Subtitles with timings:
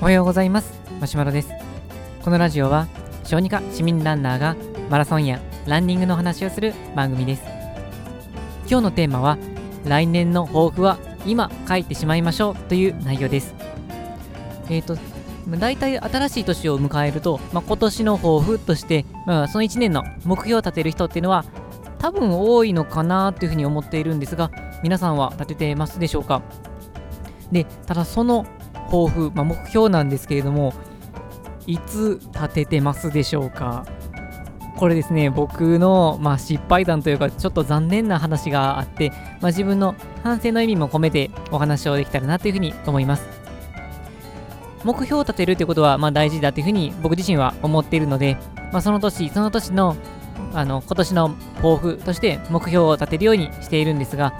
[0.00, 0.72] おはようございます。
[1.00, 1.50] マシュマロです。
[2.22, 2.88] このラジオは
[3.24, 4.56] 小児科市民ランナーが
[4.90, 7.42] マラソンやランニングの話をする番組です。
[8.68, 9.38] 今日のテーマは
[9.84, 13.54] 来年の抱負は今書いてしまいましょうという内容です。
[14.68, 14.96] えっ、ー、と
[15.56, 21.44] 大体新しい年を迎えると、まあ、今年の抱負として、まあ、その1年の目標を立てる人っていうのは
[21.98, 24.50] 多分多いのかなというふうに思っているんですが
[24.82, 26.42] 皆さんは立ててますでしょうか？
[27.50, 28.46] でただその
[28.90, 30.72] 抱負、まあ、目標なんですけれども
[31.66, 33.84] いつ立ててますでしょうか？
[34.76, 43.26] これですね僕の、まあ、失敗談というかちょっと残念な話があって、まあ、自分の反省の意味も込めてお話をできたらなというふうに思います。
[44.84, 48.36] 目標を立てるということは、まあ、大事だというふうに僕自身は思っているので、
[48.72, 49.96] まあ、その年その年の
[50.54, 54.32] あの今年の抱負として目標を立てるようにしているんですが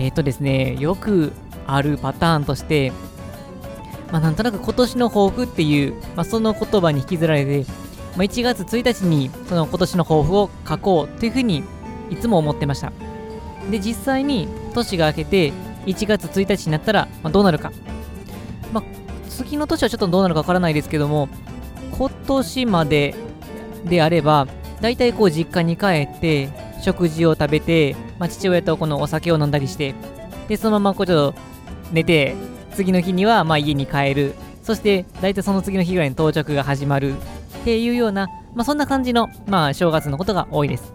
[0.00, 1.32] えっ、ー、とですねよく
[1.66, 2.92] あるパターンとして
[4.10, 7.64] まあ、なんとなく今年の抱負っていう、まあ、その言葉に引きずられて、
[8.16, 11.62] まあ、1月1日にその今年の抱負を書こうというふうに
[12.10, 12.92] いつも思ってました。
[13.70, 15.52] で、実際に年が明けて
[15.86, 17.70] 1月1日になったら、ま、どうなるか。
[18.72, 18.82] ま、
[19.28, 21.28] 次の年はちょっとどうなるかわからないですけども、
[21.96, 23.14] 今年まで
[23.84, 24.48] であれば、
[24.80, 26.48] 大体こう実家に帰って、
[26.80, 29.94] 食事を食べて、まあ、父親とこのお酒を飲んだりして、
[30.48, 31.38] で、そのままこうちょっと
[31.92, 32.34] 寝て、
[32.74, 40.92] 次の日にはま家に帰るそして大体その次の日ぐらいに到着が始まるっていうような、まあ、そんな感じの、まあ、正月のことが多いです。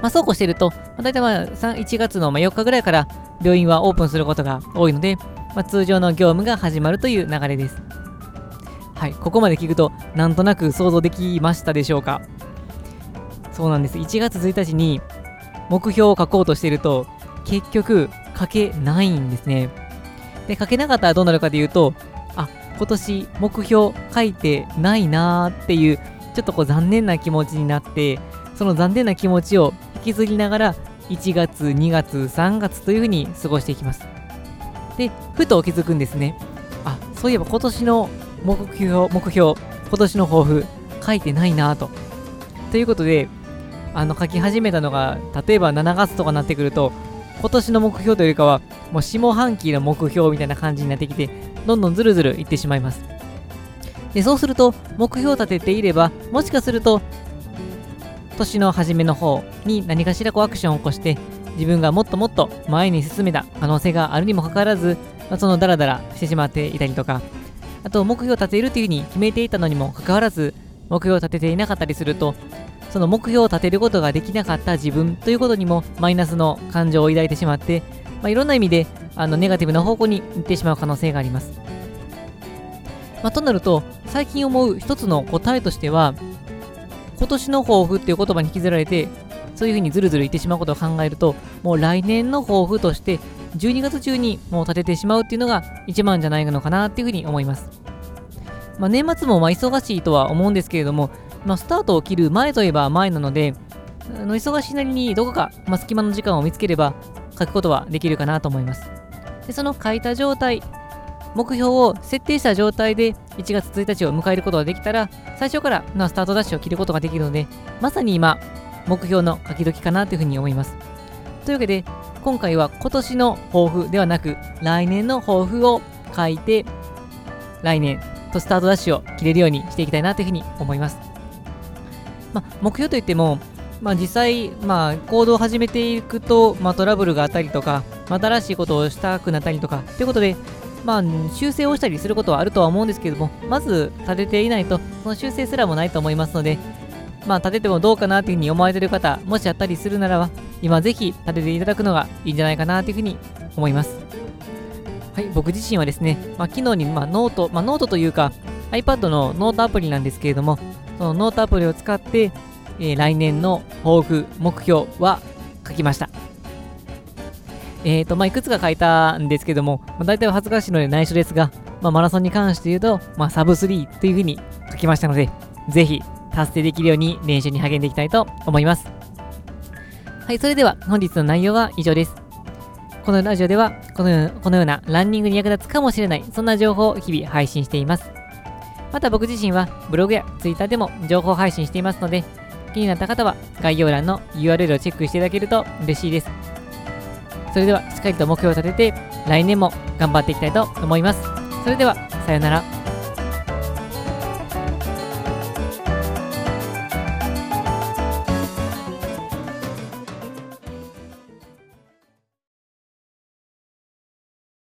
[0.00, 3.08] まあ、そうこうしてると、まあ、大体まあ1月の4日ぐらいから
[3.42, 7.82] 病院はオープンすることが多いので、まあ、通常の業務が始まるという流れです。
[8.94, 12.20] はい、ここまで聞くと、なんとなく想像できましたでしょうか？
[13.58, 13.98] そうなんです。
[13.98, 15.00] 1月1日に
[15.68, 17.08] 目標を書こうとしていると、
[17.44, 19.68] 結局書けないんですね。
[20.46, 21.92] で、書けなかったらどうなるかというと、
[22.36, 28.20] あ、今年目標書いてないなーっていう、ちょっとこう残念な気持ちになって、
[28.54, 30.74] その残念な気持ちを引きずりながら、
[31.08, 34.06] 1月、2月、3月というふうに過ごしていきます。
[34.96, 36.38] で、ふと気づくんですね。
[36.84, 38.08] あ、そういえば今年の
[38.44, 39.54] 目標、目標、
[39.88, 40.64] 今年の抱負、
[41.04, 41.90] 書いてないなと。
[42.70, 43.28] ということで、
[43.94, 46.92] あの書き始めたのが、例えば7月とかになってくると、
[47.40, 48.60] 今年の目標というよりかは、
[48.92, 51.30] もう下半期の目標みたいな感じになってきて、
[51.66, 53.02] どんどんずるずるいってしまいます。
[54.14, 57.00] で、そうすると、目標を立てていれば、もしかすると、
[58.36, 61.18] 年の初めの方に何かしらこうアクションを起こして、
[61.54, 64.96] 自分がもっともっと前に進めた可能性があるにもかかわらず、
[65.28, 67.20] まあ、そのダラダラしてしまっていたりとか、
[67.84, 70.54] あと目標を立てるというふうに決めていたのにもかかわらず、
[70.88, 72.34] 目標を立てていなかったりすると、
[72.90, 77.82] その目標を立てることができなかった自分ということにもマイナスの感情を抱いてしまって、
[78.22, 81.68] まあ、いろんな意味であのネガティブな方向に行ってしまう可能性があります。
[83.22, 86.14] まあ、となると、最近思う一つの答えとしては、
[87.18, 89.08] 今年の抱負っていう言葉に引きずられて、
[89.56, 91.34] そういうふうにずるずる言ってしまうことを考えると、
[91.64, 93.18] もう来年の抱負として、
[93.56, 97.68] 12月中にもう立ててしまうっていうのが一番じゃないのかなっていうふうに思います。
[98.78, 101.10] まあ、年末もまあ忙しいとは思うんですけれども、
[101.44, 103.54] まあ、スタートを切る前といえば前なので、
[104.26, 106.94] の忙しいなりにどこか、まあ、隙間の時間を見つければ
[107.38, 108.90] 書くことはできるかなと思います。
[109.46, 110.62] でその書いた状態、
[111.34, 117.46] 目標を設定した状態で1月1日を迎えることができたら、最初からのスタートダッシュを切ることができるので、
[117.80, 118.38] まさに今、
[118.86, 120.74] 目標の書き時かなというふうに思います。
[121.44, 121.84] というわけで、
[122.22, 125.80] 今回は今年の抱負ではなく、来年の抱負を
[126.14, 126.64] 書いて、
[127.62, 128.00] 来年
[128.32, 131.07] とスタートダッシュを切れるようにしていきたいなというふうに思います。
[132.38, 133.38] まあ、目標といっても、
[133.80, 140.36] まあ、実際、まあ、行動を始めていくと、まあ、トラブルがあったりとか、新しいことをしたくなったりとか、ということで、
[140.84, 141.02] まあ、
[141.34, 146.58] 修正をしたりすることはあるとは思うんですけども、まず立てていないと、その修正すらもないと思いますので、
[147.26, 150.30] まあ、立ててもどうかなというふうに思われている方、もしあったりするならば、
[150.62, 153.16] 今ぜひ立てていただくのがいいんじゃないかなというふうに
[153.56, 153.96] 思います。
[155.14, 158.32] はい、僕自身はですね、まあ、昨日に、まあ、ノート、まあ、ノートというか、
[158.70, 160.58] iPad のノートアプリなんですけれども、
[160.98, 162.32] そのノートアプリを使って、
[162.78, 165.20] えー、来年の抱負、目標は
[165.66, 166.10] 書きました。
[167.84, 171.50] えっ、ー、と、まあ、いくつか書いたんですけども、まあ、大体は恥ずかしいので内緒ですが、
[171.80, 174.38] まあ、マラソンに関して言うと、まあ、サブ3というふうに
[174.70, 175.30] 書きましたので、
[175.68, 176.02] ぜひ
[176.32, 178.86] 達成できるように練習に励んでいきたいと思います。
[180.26, 182.14] はい、それでは本日の内容は以上です。
[183.04, 188.17] このラジオではこのこのようなランニングに役立つかもしれない、そんな情報を日々配信しています。
[188.92, 192.24] また僕自身はブログや Twitter でも情報配信していますので、
[192.74, 196.58] 気になった方は概要欄の URL をチェックしていただけると嬉しいです。
[197.52, 198.94] それではしっかりと目標を立てて
[199.26, 201.22] 来年も頑張っていきたいと思います
[201.64, 201.94] それでは
[202.26, 202.77] さようなら